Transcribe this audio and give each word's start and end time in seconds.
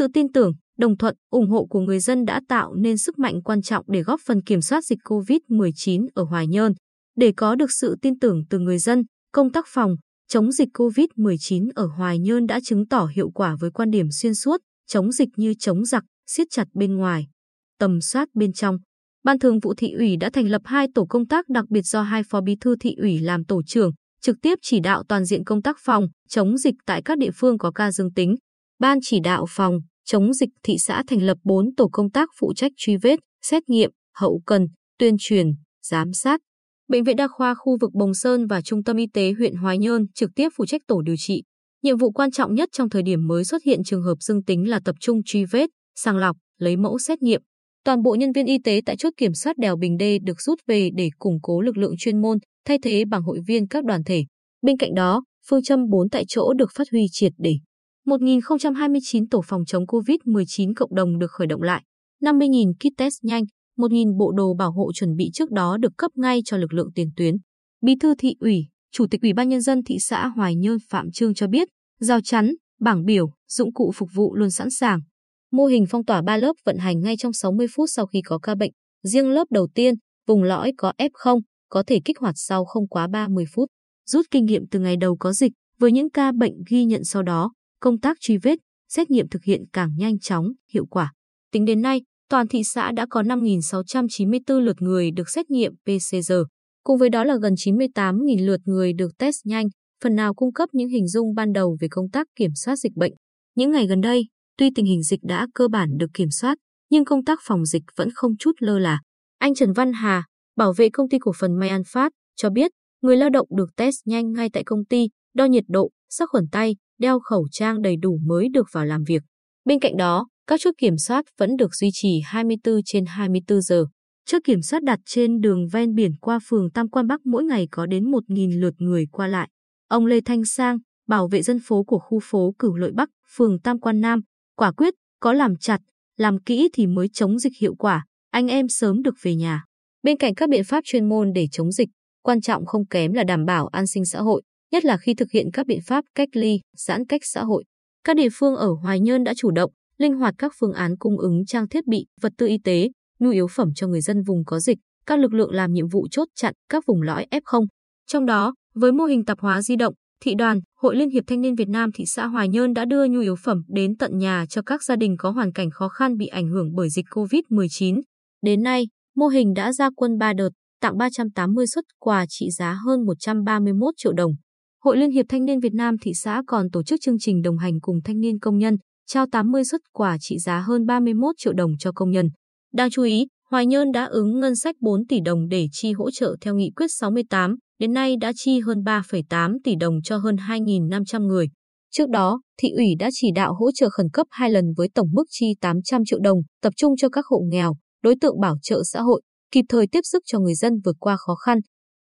Sự 0.00 0.06
tin 0.14 0.32
tưởng, 0.32 0.52
đồng 0.78 0.96
thuận, 0.96 1.14
ủng 1.30 1.50
hộ 1.50 1.66
của 1.70 1.80
người 1.80 2.00
dân 2.00 2.24
đã 2.24 2.40
tạo 2.48 2.74
nên 2.74 2.98
sức 2.98 3.18
mạnh 3.18 3.42
quan 3.42 3.62
trọng 3.62 3.84
để 3.88 4.02
góp 4.02 4.20
phần 4.26 4.42
kiểm 4.42 4.60
soát 4.60 4.84
dịch 4.84 4.98
COVID-19 5.04 6.06
ở 6.14 6.22
Hoài 6.22 6.46
Nhơn. 6.46 6.72
Để 7.16 7.32
có 7.36 7.54
được 7.54 7.72
sự 7.72 7.96
tin 8.02 8.18
tưởng 8.18 8.42
từ 8.50 8.58
người 8.58 8.78
dân, 8.78 9.02
công 9.32 9.52
tác 9.52 9.64
phòng, 9.68 9.96
chống 10.28 10.52
dịch 10.52 10.68
COVID-19 10.74 11.70
ở 11.74 11.86
Hoài 11.86 12.18
Nhơn 12.18 12.46
đã 12.46 12.60
chứng 12.64 12.88
tỏ 12.88 13.06
hiệu 13.06 13.30
quả 13.30 13.56
với 13.60 13.70
quan 13.70 13.90
điểm 13.90 14.10
xuyên 14.10 14.34
suốt, 14.34 14.60
chống 14.86 15.12
dịch 15.12 15.28
như 15.36 15.54
chống 15.58 15.84
giặc, 15.84 16.04
siết 16.26 16.46
chặt 16.50 16.64
bên 16.74 16.96
ngoài, 16.96 17.26
tầm 17.78 18.00
soát 18.00 18.28
bên 18.34 18.52
trong. 18.52 18.78
Ban 19.24 19.38
thường 19.38 19.60
vụ 19.60 19.74
thị 19.74 19.92
ủy 19.92 20.16
đã 20.16 20.30
thành 20.32 20.48
lập 20.48 20.62
hai 20.64 20.86
tổ 20.94 21.06
công 21.06 21.26
tác 21.26 21.48
đặc 21.48 21.64
biệt 21.68 21.82
do 21.82 22.02
hai 22.02 22.22
phó 22.22 22.40
bí 22.40 22.56
thư 22.60 22.76
thị 22.80 22.94
ủy 22.94 23.18
làm 23.18 23.44
tổ 23.44 23.62
trưởng, 23.62 23.90
trực 24.20 24.36
tiếp 24.42 24.58
chỉ 24.62 24.80
đạo 24.80 25.02
toàn 25.08 25.24
diện 25.24 25.44
công 25.44 25.62
tác 25.62 25.76
phòng, 25.80 26.08
chống 26.28 26.58
dịch 26.58 26.74
tại 26.86 27.02
các 27.02 27.18
địa 27.18 27.30
phương 27.34 27.58
có 27.58 27.70
ca 27.70 27.92
dương 27.92 28.12
tính. 28.12 28.36
Ban 28.78 28.98
chỉ 29.02 29.20
đạo 29.20 29.46
phòng, 29.48 29.80
chống 30.04 30.32
dịch 30.32 30.50
thị 30.62 30.78
xã 30.78 31.02
thành 31.06 31.22
lập 31.22 31.38
4 31.44 31.74
tổ 31.74 31.88
công 31.92 32.10
tác 32.10 32.28
phụ 32.40 32.54
trách 32.54 32.72
truy 32.76 32.96
vết, 32.96 33.18
xét 33.42 33.68
nghiệm, 33.68 33.90
hậu 34.16 34.42
cần, 34.46 34.66
tuyên 34.98 35.16
truyền, 35.18 35.46
giám 35.82 36.12
sát. 36.12 36.40
Bệnh 36.88 37.04
viện 37.04 37.16
Đa 37.16 37.28
khoa 37.28 37.54
khu 37.54 37.76
vực 37.80 37.90
Bồng 37.94 38.14
Sơn 38.14 38.46
và 38.46 38.60
Trung 38.60 38.84
tâm 38.84 38.96
Y 38.96 39.06
tế 39.14 39.32
huyện 39.38 39.54
Hoài 39.54 39.78
Nhơn 39.78 40.06
trực 40.14 40.30
tiếp 40.34 40.48
phụ 40.56 40.66
trách 40.66 40.82
tổ 40.86 41.02
điều 41.02 41.16
trị. 41.18 41.42
Nhiệm 41.82 41.96
vụ 41.96 42.10
quan 42.10 42.30
trọng 42.30 42.54
nhất 42.54 42.68
trong 42.72 42.90
thời 42.90 43.02
điểm 43.02 43.26
mới 43.26 43.44
xuất 43.44 43.62
hiện 43.64 43.80
trường 43.84 44.02
hợp 44.02 44.16
dương 44.20 44.44
tính 44.44 44.68
là 44.68 44.80
tập 44.84 44.94
trung 45.00 45.20
truy 45.24 45.44
vết, 45.44 45.70
sàng 45.96 46.16
lọc, 46.16 46.36
lấy 46.58 46.76
mẫu 46.76 46.98
xét 46.98 47.22
nghiệm. 47.22 47.42
Toàn 47.84 48.02
bộ 48.02 48.14
nhân 48.14 48.32
viên 48.32 48.46
y 48.46 48.58
tế 48.64 48.80
tại 48.86 48.96
chốt 48.96 49.10
kiểm 49.16 49.34
soát 49.34 49.58
đèo 49.58 49.76
Bình 49.76 49.96
Đê 49.96 50.18
được 50.18 50.40
rút 50.40 50.58
về 50.66 50.90
để 50.96 51.10
củng 51.18 51.38
cố 51.42 51.60
lực 51.60 51.76
lượng 51.76 51.94
chuyên 51.98 52.22
môn, 52.22 52.38
thay 52.66 52.78
thế 52.82 53.04
bằng 53.04 53.22
hội 53.22 53.40
viên 53.46 53.68
các 53.68 53.84
đoàn 53.84 54.04
thể. 54.04 54.24
Bên 54.62 54.76
cạnh 54.76 54.94
đó, 54.94 55.24
phương 55.48 55.62
châm 55.62 55.88
4 55.90 56.08
tại 56.08 56.24
chỗ 56.28 56.52
được 56.52 56.70
phát 56.74 56.86
huy 56.92 57.06
triệt 57.10 57.32
để. 57.38 57.54
1.029 58.06 59.26
tổ 59.30 59.42
phòng 59.46 59.64
chống 59.64 59.84
COVID-19 59.84 60.72
cộng 60.76 60.94
đồng 60.94 61.18
được 61.18 61.30
khởi 61.30 61.46
động 61.46 61.62
lại. 61.62 61.82
50.000 62.22 62.72
kit 62.74 62.96
test 62.96 63.14
nhanh, 63.22 63.44
1.000 63.78 64.18
bộ 64.18 64.32
đồ 64.32 64.54
bảo 64.54 64.72
hộ 64.72 64.92
chuẩn 64.92 65.16
bị 65.16 65.30
trước 65.34 65.50
đó 65.50 65.76
được 65.76 65.92
cấp 65.96 66.10
ngay 66.14 66.40
cho 66.44 66.56
lực 66.56 66.72
lượng 66.72 66.90
tiền 66.94 67.10
tuyến. 67.16 67.34
Bí 67.82 67.94
thư 68.00 68.14
thị 68.18 68.34
ủy, 68.40 68.66
Chủ 68.92 69.06
tịch 69.10 69.22
Ủy 69.22 69.32
ban 69.32 69.48
Nhân 69.48 69.60
dân 69.60 69.84
thị 69.84 69.98
xã 69.98 70.26
Hoài 70.26 70.56
Nhơn 70.56 70.78
Phạm 70.88 71.10
Trương 71.10 71.34
cho 71.34 71.46
biết, 71.46 71.68
giao 72.00 72.20
chắn, 72.20 72.54
bảng 72.80 73.04
biểu, 73.04 73.30
dụng 73.48 73.72
cụ 73.72 73.92
phục 73.94 74.08
vụ 74.14 74.34
luôn 74.34 74.50
sẵn 74.50 74.70
sàng. 74.70 75.00
Mô 75.52 75.66
hình 75.66 75.86
phong 75.90 76.04
tỏa 76.04 76.22
3 76.22 76.36
lớp 76.36 76.52
vận 76.64 76.78
hành 76.78 77.00
ngay 77.00 77.16
trong 77.16 77.32
60 77.32 77.66
phút 77.74 77.90
sau 77.92 78.06
khi 78.06 78.22
có 78.22 78.38
ca 78.38 78.54
bệnh. 78.54 78.70
Riêng 79.02 79.30
lớp 79.30 79.44
đầu 79.50 79.68
tiên, 79.74 79.94
vùng 80.26 80.42
lõi 80.42 80.72
có 80.78 80.92
F0, 80.98 81.40
có 81.68 81.82
thể 81.86 82.00
kích 82.04 82.18
hoạt 82.18 82.34
sau 82.36 82.64
không 82.64 82.88
quá 82.88 83.06
30 83.06 83.44
phút. 83.54 83.68
Rút 84.06 84.26
kinh 84.30 84.44
nghiệm 84.44 84.62
từ 84.70 84.78
ngày 84.80 84.96
đầu 84.96 85.16
có 85.16 85.32
dịch, 85.32 85.52
với 85.78 85.92
những 85.92 86.10
ca 86.10 86.32
bệnh 86.32 86.52
ghi 86.70 86.84
nhận 86.84 87.04
sau 87.04 87.22
đó, 87.22 87.52
công 87.80 88.00
tác 88.00 88.16
truy 88.20 88.36
vết, 88.36 88.58
xét 88.88 89.10
nghiệm 89.10 89.28
thực 89.28 89.44
hiện 89.44 89.64
càng 89.72 89.90
nhanh 89.96 90.18
chóng, 90.18 90.46
hiệu 90.72 90.86
quả. 90.86 91.12
Tính 91.52 91.64
đến 91.64 91.82
nay, 91.82 92.02
toàn 92.28 92.48
thị 92.48 92.64
xã 92.64 92.92
đã 92.92 93.06
có 93.10 93.22
5.694 93.22 94.60
lượt 94.60 94.76
người 94.82 95.10
được 95.10 95.28
xét 95.28 95.50
nghiệm 95.50 95.72
PCR. 95.84 96.32
Cùng 96.84 96.98
với 96.98 97.08
đó 97.08 97.24
là 97.24 97.36
gần 97.42 97.54
98.000 97.54 98.46
lượt 98.46 98.60
người 98.64 98.92
được 98.92 99.18
test 99.18 99.36
nhanh, 99.44 99.66
phần 100.02 100.16
nào 100.16 100.34
cung 100.34 100.52
cấp 100.52 100.68
những 100.72 100.88
hình 100.88 101.08
dung 101.08 101.34
ban 101.34 101.52
đầu 101.52 101.76
về 101.80 101.88
công 101.90 102.10
tác 102.10 102.26
kiểm 102.36 102.50
soát 102.54 102.76
dịch 102.76 102.92
bệnh. 102.96 103.12
Những 103.54 103.70
ngày 103.70 103.86
gần 103.86 104.00
đây, 104.00 104.22
tuy 104.58 104.70
tình 104.74 104.86
hình 104.86 105.02
dịch 105.02 105.20
đã 105.22 105.46
cơ 105.54 105.68
bản 105.68 105.88
được 105.98 106.06
kiểm 106.14 106.30
soát, 106.30 106.58
nhưng 106.90 107.04
công 107.04 107.24
tác 107.24 107.38
phòng 107.42 107.64
dịch 107.66 107.82
vẫn 107.96 108.08
không 108.14 108.36
chút 108.36 108.52
lơ 108.58 108.78
là. 108.78 109.00
Anh 109.38 109.54
Trần 109.54 109.72
Văn 109.72 109.92
Hà, 109.92 110.24
bảo 110.56 110.72
vệ 110.76 110.88
công 110.92 111.08
ty 111.08 111.18
cổ 111.20 111.32
phần 111.40 111.58
May 111.58 111.68
An 111.68 111.82
Phát, 111.86 112.12
cho 112.36 112.50
biết 112.50 112.70
người 113.02 113.16
lao 113.16 113.30
động 113.30 113.46
được 113.56 113.76
test 113.76 113.96
nhanh 114.04 114.32
ngay 114.32 114.48
tại 114.52 114.64
công 114.64 114.84
ty, 114.84 115.08
đo 115.34 115.44
nhiệt 115.44 115.64
độ, 115.68 115.90
sát 116.08 116.28
khuẩn 116.30 116.44
tay, 116.52 116.76
đeo 117.00 117.20
khẩu 117.20 117.48
trang 117.50 117.82
đầy 117.82 117.96
đủ 117.96 118.18
mới 118.26 118.48
được 118.48 118.66
vào 118.72 118.84
làm 118.84 119.04
việc. 119.04 119.22
Bên 119.64 119.80
cạnh 119.80 119.96
đó, 119.96 120.28
các 120.46 120.60
chốt 120.62 120.74
kiểm 120.78 120.98
soát 120.98 121.24
vẫn 121.38 121.56
được 121.56 121.74
duy 121.74 121.88
trì 121.92 122.20
24 122.24 122.74
trên 122.84 123.06
24 123.06 123.60
giờ. 123.60 123.86
Chốt 124.26 124.38
kiểm 124.44 124.62
soát 124.62 124.82
đặt 124.82 124.98
trên 125.06 125.40
đường 125.40 125.68
ven 125.72 125.94
biển 125.94 126.12
qua 126.20 126.38
phường 126.48 126.70
Tam 126.70 126.88
Quan 126.88 127.06
Bắc 127.06 127.26
mỗi 127.26 127.44
ngày 127.44 127.68
có 127.70 127.86
đến 127.86 128.04
1.000 128.04 128.60
lượt 128.60 128.74
người 128.78 129.06
qua 129.12 129.26
lại. 129.26 129.48
Ông 129.88 130.06
Lê 130.06 130.20
Thanh 130.24 130.44
Sang, 130.44 130.78
bảo 131.08 131.28
vệ 131.28 131.42
dân 131.42 131.58
phố 131.64 131.84
của 131.84 131.98
khu 131.98 132.18
phố 132.22 132.54
Cửu 132.58 132.76
Lợi 132.76 132.92
Bắc, 132.94 133.08
phường 133.36 133.60
Tam 133.60 133.80
Quan 133.80 134.00
Nam, 134.00 134.20
quả 134.56 134.72
quyết, 134.72 134.94
có 135.20 135.32
làm 135.32 135.56
chặt, 135.56 135.80
làm 136.16 136.42
kỹ 136.42 136.68
thì 136.72 136.86
mới 136.86 137.08
chống 137.12 137.38
dịch 137.38 137.52
hiệu 137.60 137.74
quả, 137.74 138.04
anh 138.30 138.48
em 138.48 138.68
sớm 138.68 139.02
được 139.02 139.14
về 139.22 139.34
nhà. 139.34 139.64
Bên 140.02 140.16
cạnh 140.16 140.34
các 140.34 140.48
biện 140.48 140.64
pháp 140.64 140.80
chuyên 140.84 141.08
môn 141.08 141.32
để 141.32 141.46
chống 141.52 141.72
dịch, 141.72 141.88
quan 142.22 142.40
trọng 142.40 142.66
không 142.66 142.86
kém 142.86 143.12
là 143.12 143.24
đảm 143.24 143.44
bảo 143.44 143.66
an 143.66 143.86
sinh 143.86 144.04
xã 144.04 144.20
hội, 144.20 144.42
nhất 144.72 144.84
là 144.84 144.96
khi 144.96 145.14
thực 145.14 145.30
hiện 145.30 145.46
các 145.52 145.66
biện 145.66 145.80
pháp 145.86 146.04
cách 146.14 146.28
ly, 146.32 146.60
giãn 146.76 147.06
cách 147.06 147.20
xã 147.24 147.44
hội. 147.44 147.64
Các 148.04 148.16
địa 148.16 148.28
phương 148.32 148.56
ở 148.56 148.68
Hoài 148.82 149.00
Nhơn 149.00 149.24
đã 149.24 149.34
chủ 149.36 149.50
động, 149.50 149.72
linh 149.98 150.14
hoạt 150.14 150.34
các 150.38 150.52
phương 150.58 150.72
án 150.72 150.96
cung 150.98 151.18
ứng 151.18 151.46
trang 151.46 151.68
thiết 151.68 151.86
bị, 151.86 152.06
vật 152.20 152.32
tư 152.38 152.46
y 152.46 152.58
tế, 152.64 152.88
nhu 153.18 153.30
yếu 153.30 153.46
phẩm 153.46 153.68
cho 153.74 153.86
người 153.86 154.00
dân 154.00 154.22
vùng 154.22 154.44
có 154.44 154.60
dịch, 154.60 154.78
các 155.06 155.18
lực 155.18 155.32
lượng 155.32 155.50
làm 155.50 155.72
nhiệm 155.72 155.88
vụ 155.88 156.08
chốt 156.10 156.28
chặn 156.36 156.54
các 156.68 156.84
vùng 156.86 157.02
lõi 157.02 157.26
F0. 157.30 157.66
Trong 158.06 158.26
đó, 158.26 158.54
với 158.74 158.92
mô 158.92 159.04
hình 159.04 159.24
tạp 159.24 159.40
hóa 159.40 159.62
di 159.62 159.76
động, 159.76 159.94
thị 160.22 160.34
đoàn, 160.34 160.60
Hội 160.76 160.96
Liên 160.96 161.10
hiệp 161.10 161.24
Thanh 161.26 161.40
niên 161.40 161.54
Việt 161.54 161.68
Nam 161.68 161.90
thị 161.94 162.04
xã 162.06 162.26
Hoài 162.26 162.48
Nhơn 162.48 162.74
đã 162.74 162.84
đưa 162.84 163.06
nhu 163.06 163.20
yếu 163.20 163.36
phẩm 163.44 163.62
đến 163.68 163.96
tận 163.96 164.18
nhà 164.18 164.44
cho 164.48 164.62
các 164.62 164.82
gia 164.82 164.96
đình 164.96 165.16
có 165.18 165.30
hoàn 165.30 165.52
cảnh 165.52 165.70
khó 165.70 165.88
khăn 165.88 166.16
bị 166.16 166.26
ảnh 166.26 166.48
hưởng 166.48 166.74
bởi 166.74 166.90
dịch 166.90 167.06
COVID-19. 167.10 168.00
Đến 168.42 168.62
nay, 168.62 168.88
mô 169.16 169.26
hình 169.26 169.54
đã 169.54 169.72
ra 169.72 169.90
quân 169.96 170.18
3 170.18 170.32
đợt, 170.32 170.48
tặng 170.80 170.98
380 170.98 171.66
xuất 171.66 171.84
quà 171.98 172.24
trị 172.28 172.50
giá 172.50 172.78
hơn 172.86 173.06
131 173.06 173.94
triệu 173.96 174.12
đồng. 174.12 174.32
Hội 174.84 174.96
Liên 174.96 175.10
hiệp 175.10 175.26
Thanh 175.28 175.44
niên 175.44 175.60
Việt 175.60 175.74
Nam 175.74 175.96
thị 176.02 176.12
xã 176.14 176.42
còn 176.46 176.70
tổ 176.70 176.82
chức 176.82 177.00
chương 177.00 177.18
trình 177.18 177.42
đồng 177.42 177.58
hành 177.58 177.80
cùng 177.80 178.00
thanh 178.04 178.20
niên 178.20 178.38
công 178.38 178.58
nhân, 178.58 178.76
trao 179.06 179.26
80 179.32 179.64
xuất 179.64 179.80
quà 179.92 180.16
trị 180.20 180.38
giá 180.38 180.60
hơn 180.60 180.86
31 180.86 181.34
triệu 181.38 181.52
đồng 181.52 181.72
cho 181.78 181.92
công 181.94 182.10
nhân. 182.10 182.28
Đáng 182.74 182.90
chú 182.90 183.02
ý, 183.02 183.26
Hoài 183.50 183.66
Nhơn 183.66 183.92
đã 183.92 184.04
ứng 184.04 184.40
ngân 184.40 184.56
sách 184.56 184.74
4 184.80 185.06
tỷ 185.06 185.20
đồng 185.24 185.48
để 185.48 185.66
chi 185.72 185.92
hỗ 185.92 186.10
trợ 186.10 186.36
theo 186.40 186.54
nghị 186.54 186.70
quyết 186.76 186.86
68, 186.90 187.56
đến 187.78 187.92
nay 187.92 188.16
đã 188.20 188.32
chi 188.36 188.60
hơn 188.60 188.78
3,8 188.78 189.58
tỷ 189.64 189.74
đồng 189.76 190.02
cho 190.04 190.16
hơn 190.16 190.36
2.500 190.36 191.26
người. 191.26 191.48
Trước 191.90 192.08
đó, 192.08 192.40
thị 192.58 192.68
ủy 192.76 192.86
đã 192.98 193.08
chỉ 193.12 193.28
đạo 193.34 193.54
hỗ 193.54 193.70
trợ 193.74 193.88
khẩn 193.90 194.06
cấp 194.12 194.26
hai 194.30 194.50
lần 194.50 194.64
với 194.76 194.88
tổng 194.94 195.08
mức 195.12 195.24
chi 195.30 195.46
800 195.60 196.02
triệu 196.06 196.18
đồng, 196.22 196.38
tập 196.62 196.72
trung 196.76 196.94
cho 196.96 197.08
các 197.08 197.26
hộ 197.26 197.40
nghèo, 197.50 197.74
đối 198.02 198.14
tượng 198.20 198.40
bảo 198.40 198.56
trợ 198.62 198.82
xã 198.84 199.00
hội, 199.00 199.22
kịp 199.50 199.64
thời 199.68 199.86
tiếp 199.86 200.00
sức 200.02 200.22
cho 200.26 200.38
người 200.38 200.54
dân 200.54 200.72
vượt 200.84 200.96
qua 201.00 201.16
khó 201.16 201.34
khăn, 201.34 201.58